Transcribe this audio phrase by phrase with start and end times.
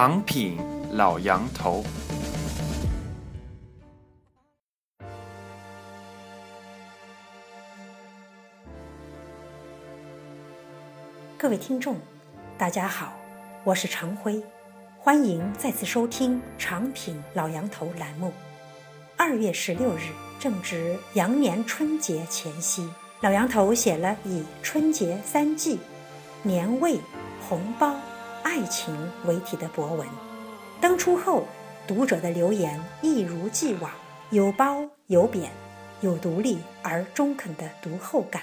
[0.00, 0.56] 长品
[0.92, 1.84] 老杨头，
[11.36, 11.98] 各位听众，
[12.56, 13.12] 大家好，
[13.62, 14.42] 我是常辉，
[14.98, 18.32] 欢迎再次收听长品老杨头栏目。
[19.18, 20.08] 二月十六日
[20.38, 22.88] 正值羊年春节前夕，
[23.20, 25.78] 老杨头写了以春节三季、
[26.42, 26.98] 年味、
[27.46, 27.94] 红包。
[28.42, 28.94] 爱情
[29.26, 30.06] 为题的博文
[30.80, 31.46] 登出后，
[31.86, 33.90] 读者的留言一如既往，
[34.30, 35.50] 有褒有贬，
[36.00, 38.42] 有独立而中肯的读后感。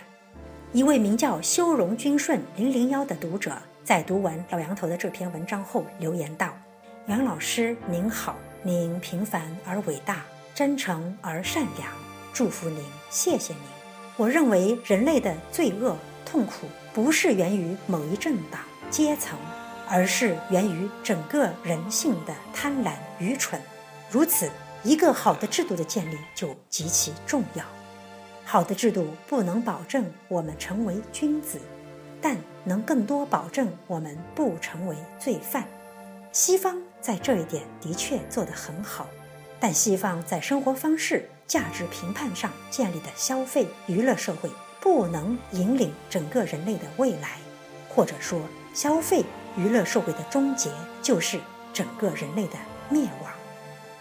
[0.73, 6.53] 一位名叫修容君顺零零幺的读者在读完老杨头的这篇文章后留言道
[7.07, 11.89] ：“杨老师您好，您平凡而伟大，真诚而善良，
[12.33, 13.63] 祝福您，谢谢您。
[14.17, 19.39] 我认为人类的罪恶痛苦不是源于某一政党阶层。”
[19.89, 23.61] 而是源于整个人性的贪婪、愚蠢。
[24.09, 24.49] 如此，
[24.83, 27.63] 一个好的制度的建立就极其重要。
[28.45, 31.59] 好的制度不能保证我们成为君子，
[32.21, 35.65] 但能更多保证我们不成为罪犯。
[36.31, 39.07] 西方在这一点的确做得很好，
[39.59, 44.49] 但西方在生活方式、价值评判上建立的消费娱乐社会，
[44.79, 47.37] 不能引领整个人类的未来，
[47.89, 48.39] 或者说，
[48.73, 49.25] 消费。
[49.57, 50.69] 娱乐社会的终结
[51.01, 51.39] 就是
[51.73, 52.53] 整个人类的
[52.89, 53.31] 灭亡。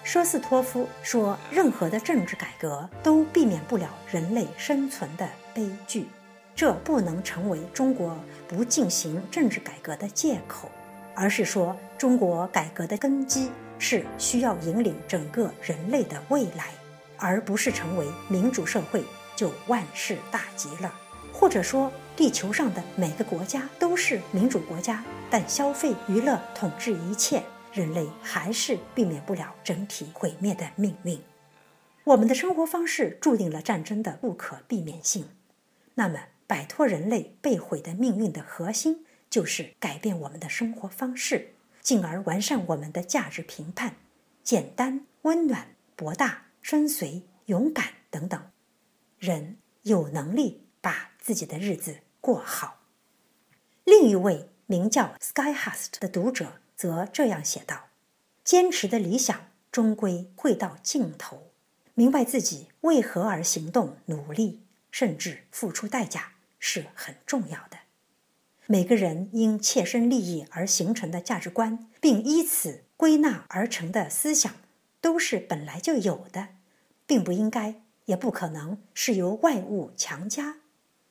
[0.04, 6.06] 舍斯托夫说：“任何的政治改革都避免不了人类生存的悲剧，
[6.54, 10.70] 这不能成为中国不进行政治改革的借口，
[11.14, 16.68] 而是说中国改革的根基是需要引领整个人类的未来，
[17.16, 19.02] 而不是成为民主社会
[19.34, 20.94] 就万事大吉了。”
[21.32, 27.42] 或者说，地球上的每个国家都是民主国家，但消费娱乐统治一切，
[27.72, 31.20] 人类还是避免不了整体毁灭的命运。
[32.04, 35.28] 我们的生活方式注定了战争的不可避免性。
[35.94, 43.96] 那么，摆脱人类被毁的命运的核心，就是改变我们的生活方式，进而完善我们的价值评判：
[44.42, 48.40] 简单、温暖、博大、深邃、勇敢等等。
[49.18, 50.62] 人有能力。
[50.86, 52.82] 把自己的日子过好。
[53.82, 57.84] 另一位名叫 Skyhust 的读者则这样写道
[58.42, 61.50] ：“坚持的理想终归会到尽头，
[61.94, 67.78] 明白自己为何而行动、努力，甚至付出代价是很重要的。
[68.66, 74.52] 每个人因切身利益而形成的价值观，并依此归纳而成的思想，
[75.00, 76.48] 都是本来就有的，
[77.06, 80.56] 并不应该，也不可能是由外物强加。”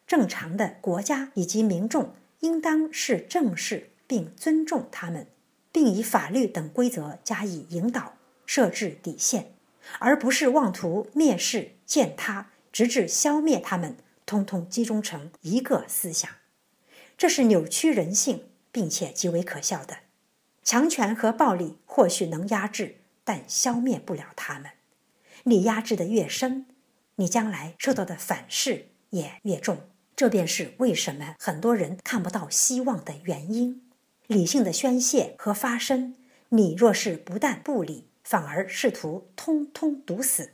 [0.05, 2.13] 正常的国家以及民众
[2.45, 5.27] 应当是正视并尊重他们，
[5.71, 9.55] 并以法律等规则加以引导、设置底线，
[9.97, 13.97] 而不是妄图蔑视、践踏，直至消灭他们，
[14.27, 16.29] 通通集中成一个思想。
[17.17, 19.97] 这是扭曲人性，并且极为可笑的。
[20.63, 24.71] 强权和暴力或许能压制，但消灭不了他们。
[25.43, 26.67] 你压制的越深，
[27.15, 29.89] 你将来受到的反噬也越重。
[30.15, 33.81] 这便是为什么很多人看不到希望的原因。
[34.27, 36.15] 理性的宣泄和发声，
[36.49, 40.53] 你若是不但不理，反而试图通通堵死，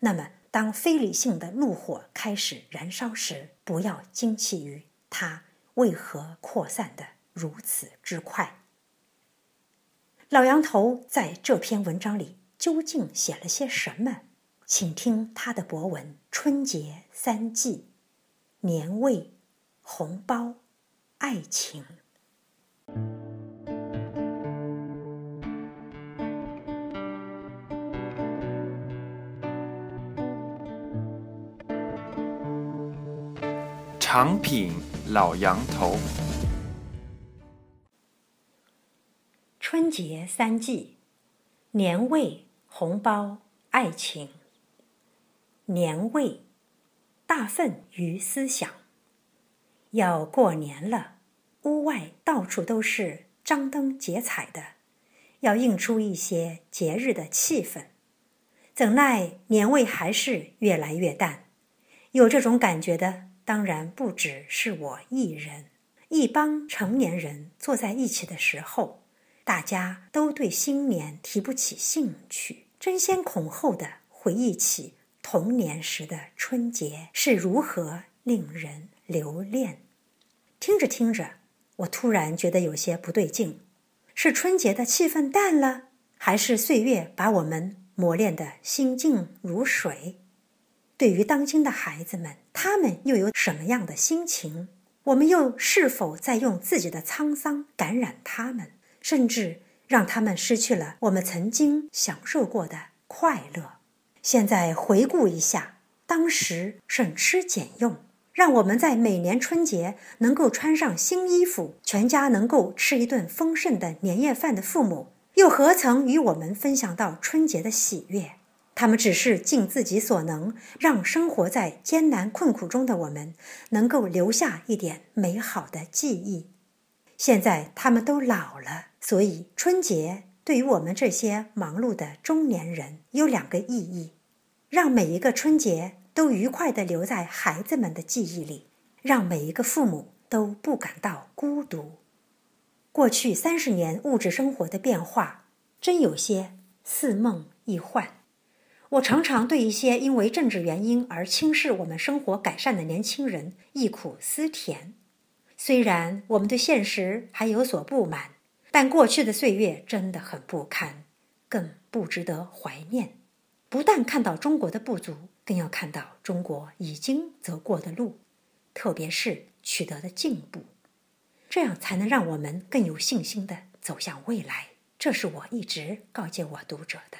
[0.00, 5.44] 那么当非理性的怒火开始燃烧时，不要惊奇于它
[5.74, 8.60] 为何扩散的如此之快。
[10.28, 14.20] 老杨头在这篇文章里究竟写了些什么？
[14.64, 17.88] 请听他的博文《春节三季》。
[18.64, 19.32] 年味、
[19.80, 20.54] 红包、
[21.18, 21.84] 爱情。
[33.98, 34.74] 长品
[35.08, 35.96] 老杨头。
[39.58, 40.98] 春节三季：
[41.72, 43.38] 年味、红包、
[43.70, 44.28] 爱情。
[45.64, 46.51] 年味。
[47.34, 48.70] 大愤于思想。
[49.92, 51.14] 要过年了，
[51.62, 54.62] 屋外到处都是张灯结彩的，
[55.40, 57.86] 要映出一些节日的气氛。
[58.74, 61.46] 怎奈年味还是越来越淡。
[62.10, 65.70] 有这种感觉的，当然不只是我一人。
[66.10, 69.04] 一帮成年人坐在一起的时候，
[69.42, 74.96] 大家都对新年提不起兴趣，争先恐后的回忆起。
[75.22, 79.78] 童年时的春节是如何令人留恋？
[80.60, 81.36] 听着听着，
[81.76, 83.60] 我突然觉得有些不对劲。
[84.14, 85.84] 是春节的气氛淡了，
[86.18, 90.18] 还是岁月把我们磨练得心静如水？
[90.98, 94.68] 对于当今的孩子们，他们又有什么样的心情？
[95.04, 103.78] 我们又是否在用自己的沧桑感染他们，甚至让他们失去了我们曾经享受过的快乐？
[104.22, 107.96] 现在回顾一下，当时省吃俭用，
[108.32, 118.32] 让我们在每年春节能够穿上新衣服，全家能够吃一顿丰盛的年夜饭的父母，又何曾与我们分享到春节的喜悦？
[118.74, 123.34] 他们只是尽自己所能，让生活在艰难困苦中的我们
[123.70, 126.46] 能够留下一点美好的记忆。
[127.18, 134.12] 现在他们都老了，所以春节对于我们这些忙碌的中年人有两个意义：
[134.68, 138.66] 让每一个春节都愉快地留在孩子们的记忆里，
[139.00, 141.92] 让每一个父母都不感到孤独。
[142.90, 145.46] 过去三十年物质生活的变化，
[145.80, 146.52] 真有些
[146.82, 148.16] 似梦亦幻。
[148.90, 154.92] 我常常对一些因为政治原因而轻视我们生活改善的年轻人忆苦思甜。
[155.56, 158.32] 虽然我们对现实还有所不满，
[158.72, 161.04] 但过去的岁月真的很不堪，
[161.48, 163.18] 更不值得怀念。
[163.68, 168.18] 不但看到中国的不足，更要看到中国已经走过的路，
[168.74, 170.64] 特别是取得的进步，
[171.48, 174.68] 这样才能让我们更有信心地走向未来。
[174.98, 177.18] 这是我一直告诫我读者的。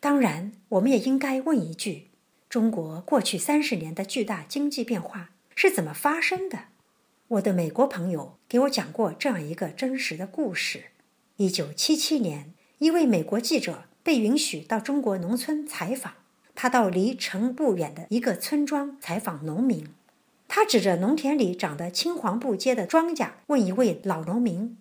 [0.00, 2.10] 当然，我们也应该问一句：
[2.48, 6.64] 中国过去三十年的巨大经济变化是怎么发生的？
[7.28, 10.84] 我的美国朋友给我讲过这样一个真实的故事：
[11.36, 16.14] 一九七七年，一位美国记者被允许到中国农村采访。
[16.54, 19.88] 他到离城不远的一个村庄采访农民，
[20.48, 24.78] 他指着农田里长得青黄不接的庄稼，问一位老农民：“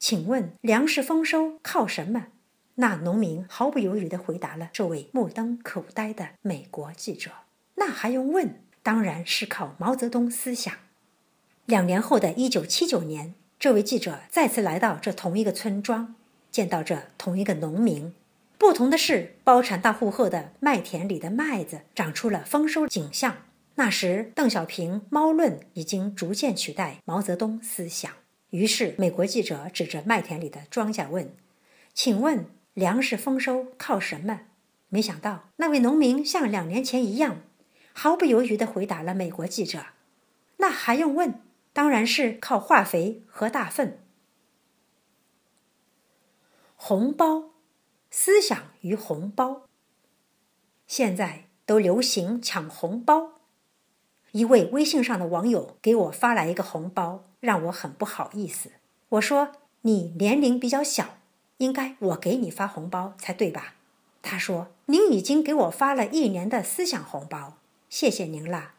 [0.00, 2.26] 请问粮食丰收靠什么？”
[2.74, 7.30] 那农民毫不犹豫地回答了这位目瞪口呆的美国记者
[7.76, 8.60] ：“那还用问？
[8.82, 10.74] 当然是靠毛泽东思想。”
[11.66, 16.14] 两年后的一九七九年，这位记者再次来到这同一个村庄，
[16.52, 18.14] 见到这同一个农民。
[18.56, 23.38] 不同的是，包产大户后的麦田里的麦子长出了丰收景象。
[23.74, 28.12] 那时，邓小平“猫论”已经逐渐取代毛泽东思想。
[28.50, 31.34] 于是，美国记者指着麦田里的庄稼问
[31.92, 34.42] ：“请问？”粮食丰收靠什么？
[34.90, 37.40] 没想到那位农民像两年前一样，
[37.92, 39.86] 毫不犹豫地回答了美国记者
[40.58, 41.40] ：“那还用问？
[41.76, 43.98] 当然是靠化肥和大粪。”
[46.74, 47.50] 红包，
[48.10, 49.66] 思想与红包。
[50.86, 53.32] 现在都流行抢红包。
[54.32, 58.70] 一位微信上的网友给我发来一个红包，让我很不好意思。
[59.10, 59.52] 我说
[59.82, 61.18] ：“你年龄比较小。”
[61.58, 63.74] 应该我给你发红包才对吧？
[64.22, 67.58] 他说：“您已经给我发了一年的思想红包，
[67.90, 68.76] 谢谢您啦。”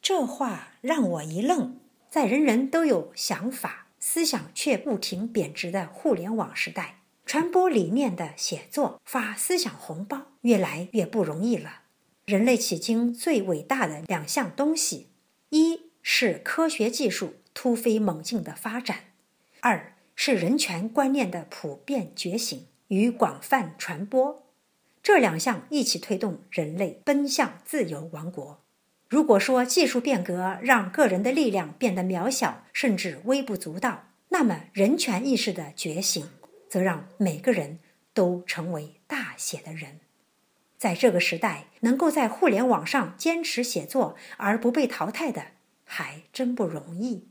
[0.00, 1.81] 这话让我一愣。
[2.12, 11.84] 在人人都有想法、思想却不停贬值的互联网时代，传播理念的写作、发思想红包越来越不容易了。
[12.26, 15.08] 人类迄今最伟大的两项东西，
[15.48, 19.04] 一是科学技术突飞猛进的发展，
[19.60, 19.94] 二。
[20.14, 24.44] 是人权观念的普遍觉醒与广泛传播，
[25.02, 28.61] 这两项一起推动人类奔向自由王国。
[29.12, 36.30] 如果说技术变革让个人的力量变得渺小，甚至微不足道，那么人权意识的觉醒
[36.66, 37.80] 则让每个人
[38.14, 40.00] 都成为大写的人。
[40.78, 45.48] 在这个时代，能够在互联网上坚持写作而不被淘汰的，
[45.84, 47.28] 还真不容易。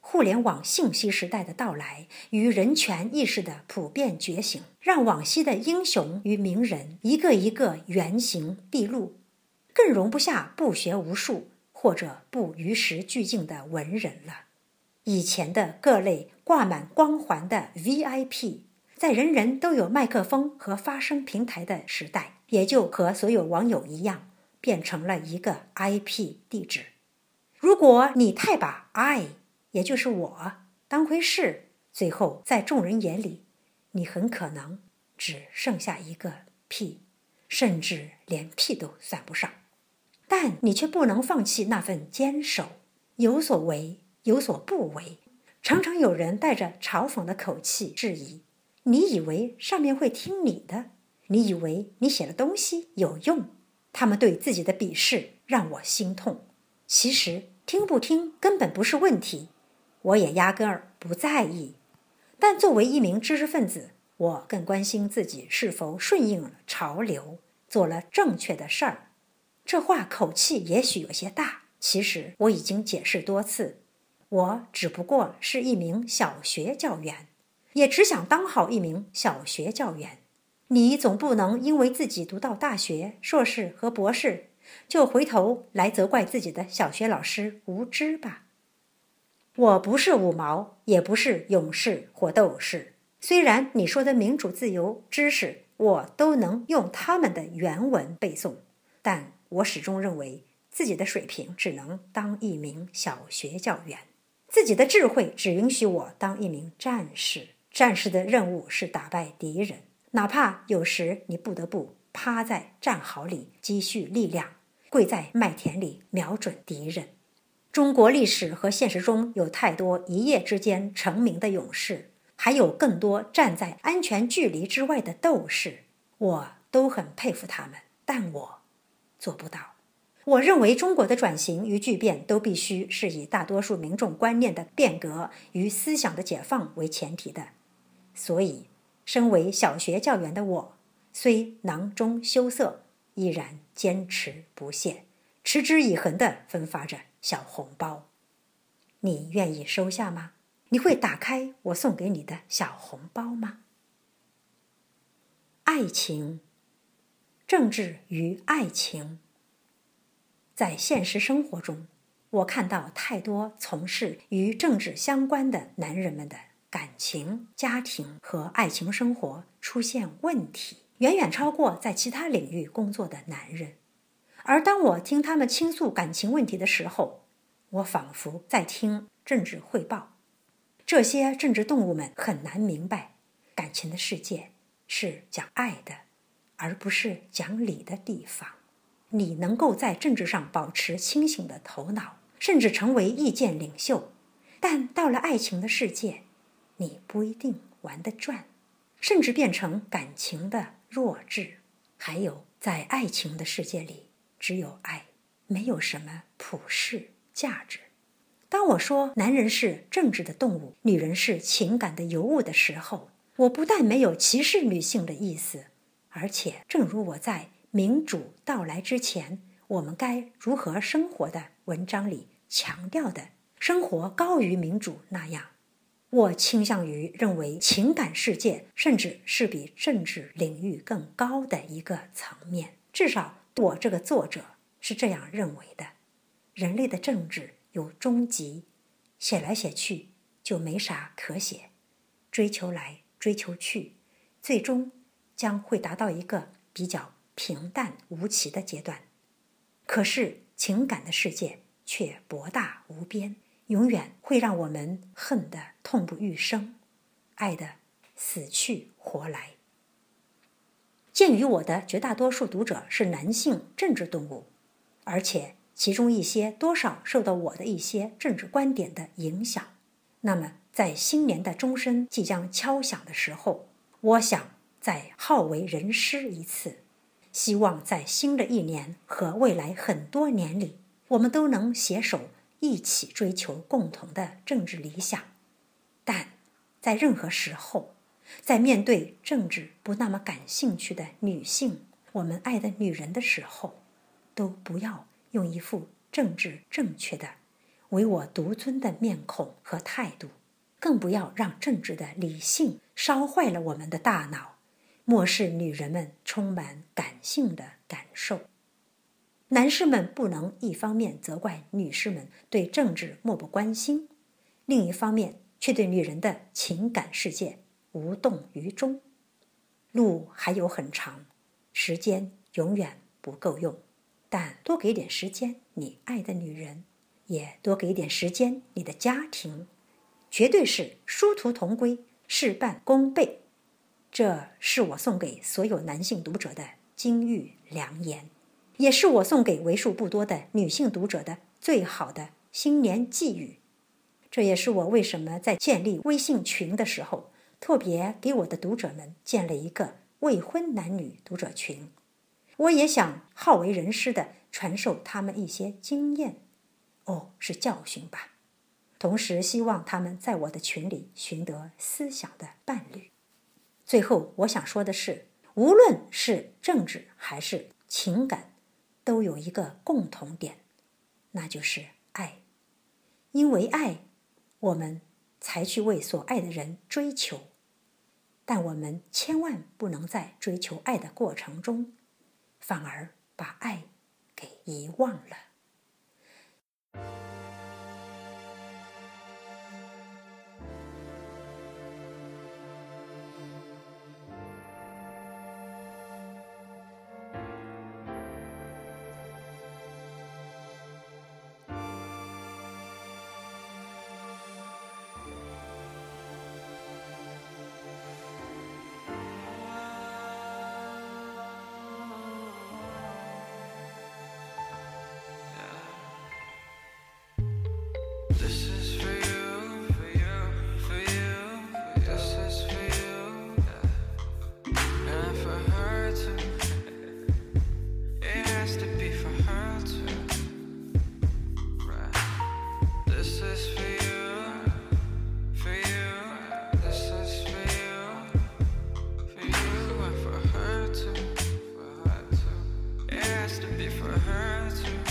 [0.00, 9.16] 互联网信息时代的到来与人权意识的普遍觉醒，让往昔的英雄与名人一个一个原形毕露，
[9.74, 14.44] 更容不下不学无术或者不与时俱进的文人了。
[15.02, 18.60] 以前的各类挂满光环的 VIP，
[18.96, 26.86] 在人人都有麦克风和发声平台的时代，也就和所有网友一样，变成了一个 IP 地址。
[27.58, 29.26] 如果你太把 I
[29.72, 30.52] 也就是我
[30.86, 33.44] 当回事，最后在众人眼里，
[33.90, 34.78] 你很可能
[35.18, 36.32] 只剩下一个
[36.68, 37.00] 屁，
[37.48, 39.50] 甚至连屁都算不上。
[40.28, 42.64] 但你却不能放弃那份坚守，
[43.16, 45.18] 有所为，有所不为。
[45.62, 48.42] 常常有人带着嘲讽的口气质疑
[48.84, 50.90] ：“你以为上面会听你的？
[51.28, 53.46] 你以为你写的东西有用？”
[53.92, 56.44] 他们对自己的鄙视让我心痛。
[56.86, 59.48] 其实听不听根本不是问题。
[60.02, 61.76] 我也压根儿不在意，
[62.38, 67.38] 但作为一名知识分子，我更关心自己是否顺应了潮流，
[67.68, 69.03] 做了正确的事儿。
[69.64, 73.80] 这话口气也许有些大，其实我已经解释多次，
[74.28, 77.28] 我只不过是一名小学教员，
[77.72, 80.18] 也只想当好一名小学教员。
[80.68, 84.48] 你总不能因为自己读到大学、硕士和博士，
[84.88, 88.44] 就回头来责怪自己的小学老师无知吧？
[89.56, 92.94] 我不是五毛，也不是勇士或斗士。
[93.20, 98.56] 虽然你说的民主、自由、知识，我都能用他们的原文背诵，
[99.00, 103.98] 但我始终认为自己的水平只能当一名小学教员，
[104.48, 107.48] 自己的智慧只允许我当一名战士。
[107.70, 109.80] 战士的任务是打败敌人，
[110.12, 114.54] 哪怕有时你不得不趴在战壕里积蓄力量，
[114.88, 117.08] 跪在麦田里瞄准敌人。
[117.72, 125.84] 中国历史和现实中有太多一夜之间成名的勇士，还有更多站在安全距离之外的斗士，
[126.18, 128.60] 我都很佩服他们，但我
[129.24, 129.72] 做不到。
[130.26, 137.48] 我认为中国的转型与巨变都必须是以大多数民众观念的变革与思想的解放为前提的。
[138.14, 138.66] 所以，
[139.06, 140.76] 身为小学教员的我，
[141.14, 142.82] 虽囊中羞涩，
[143.14, 145.04] 依然坚持不懈，
[145.42, 146.98] 持之以恒地分发着。
[147.22, 148.10] 小红包，
[149.00, 150.32] 你愿意收下吗？
[150.68, 153.60] 你会打开我送给你的小红包吗？
[155.64, 156.40] 爱情，
[157.56, 159.20] 政治与爱情，
[160.56, 161.86] 在现实生活中，
[162.30, 166.36] 我看到太多从事与政治相关的男人们的
[166.68, 173.74] 感情、家庭和爱情生活出现问题，远远超过在其他领域工作的男人。
[174.42, 177.24] 而当我听他们倾诉感情问题的时候，
[177.70, 180.16] 我仿佛在听政治汇报。
[180.84, 183.14] 这些政治动物们很难明白，
[183.54, 184.50] 感情的世界
[184.88, 185.98] 是讲爱的，
[186.56, 188.48] 而不是讲理的地方。
[189.10, 194.12] 你能够在政治上保持清醒的头脑，甚至成为意见领袖，
[194.60, 196.22] 但到了爱情的世界，
[196.78, 198.44] 你不一定玩得转，
[199.00, 201.58] 甚至变成感情的弱智。
[201.96, 204.04] 还有，在爱情的世界里。
[204.40, 205.06] 只有爱，
[205.46, 207.78] 没有什么普世价值。
[208.50, 215.64] 当我说男人是政治的动物，女人是情感的尤物的时候，我不但没有歧视女性的意思，
[216.14, 223.28] 而且正如我在民主到来之前，我们该如何生活的文章里强调的
[223.60, 225.50] “生活高于民主”那样，
[226.10, 233.40] 我倾向于认为情感世界甚至是比政治领域更高的一个层面，至少。
[233.56, 234.44] 我这个作者
[234.80, 235.86] 是这样认为的：
[236.54, 238.64] 人类的政治有终极，
[239.20, 240.08] 写来写去
[240.42, 241.70] 就没啥可写，
[242.32, 243.92] 追求来追求去，
[244.42, 244.90] 最终
[245.36, 249.00] 将会达到一个比较平淡无奇的阶段。
[249.86, 253.36] 可是情感的世界却博大无边，
[253.66, 256.74] 永远会让我们恨得痛不欲生，
[257.36, 257.74] 爱得
[258.16, 259.50] 死去活来。
[261.12, 264.46] 鉴于我的绝大多数读者是男性政治动物，
[265.04, 269.64] 而且其中一些多少受到我的一些政治观点的影响，
[270.22, 273.68] 那么在新年的钟声即将敲响的时候，
[274.00, 274.50] 我想
[274.84, 276.80] 再好为人师一次，
[277.32, 280.76] 希望在新的一年和未来很多年里，
[281.08, 282.28] 我们都能携手
[282.60, 285.18] 一起追求共同的政治理想。
[286.04, 286.32] 但
[286.82, 287.94] 在任何时候。
[288.40, 293.82] 在面对政治不那么感兴趣的女性，我们爱的女人的时候，
[294.34, 297.28] 都不要用一副政治正确的、
[297.90, 300.28] 唯我独尊的面孔和态度，
[300.80, 304.53] 更不要让政治的理性烧坏了我们的大脑，
[305.04, 308.40] 漠视女人们充满感性的感受。
[309.48, 314.08] 男士们不能一方面责怪女士们对政治漠不关心，
[314.66, 317.58] 另一方面却对女人的情感世界。
[317.92, 319.00] 无动于衷，
[319.92, 321.26] 路还有很长，
[321.72, 323.78] 时间永远不够用，
[324.28, 326.82] 但多给点时间你爱的女人，
[327.28, 329.68] 也多给点时间你的家庭，
[330.28, 333.43] 绝对是殊途同归，事半功倍。
[334.14, 338.30] 这是我送给所有男性读者的金玉良言，
[338.76, 343.58] 也是我送给为数不多的女性读者的最好的新年寄语。
[344.30, 347.32] 这也是我为什么在建立微信群的时候。
[347.58, 351.90] 特别给我的读者们建了一个未婚男女读者群，
[352.58, 356.36] 我也想好为人师的传授他们一些经验，
[357.06, 358.34] 哦，是教训吧。
[358.98, 363.10] 同时希望他们在我的群里寻得思想的伴侣。
[363.84, 368.54] 最后，我想说的是，无论是政治还是情感，
[369.04, 370.60] 都有一个共同点，
[371.32, 372.38] 那就是爱。
[373.32, 374.06] 因为爱，
[374.60, 375.00] 我们
[375.40, 377.48] 才去为所爱的人追求。
[378.46, 381.92] 但我们千万不能在追求爱的过程中，
[382.60, 383.84] 反而把爱
[384.36, 385.36] 给遗忘了。
[443.44, 445.03] has to be for her too.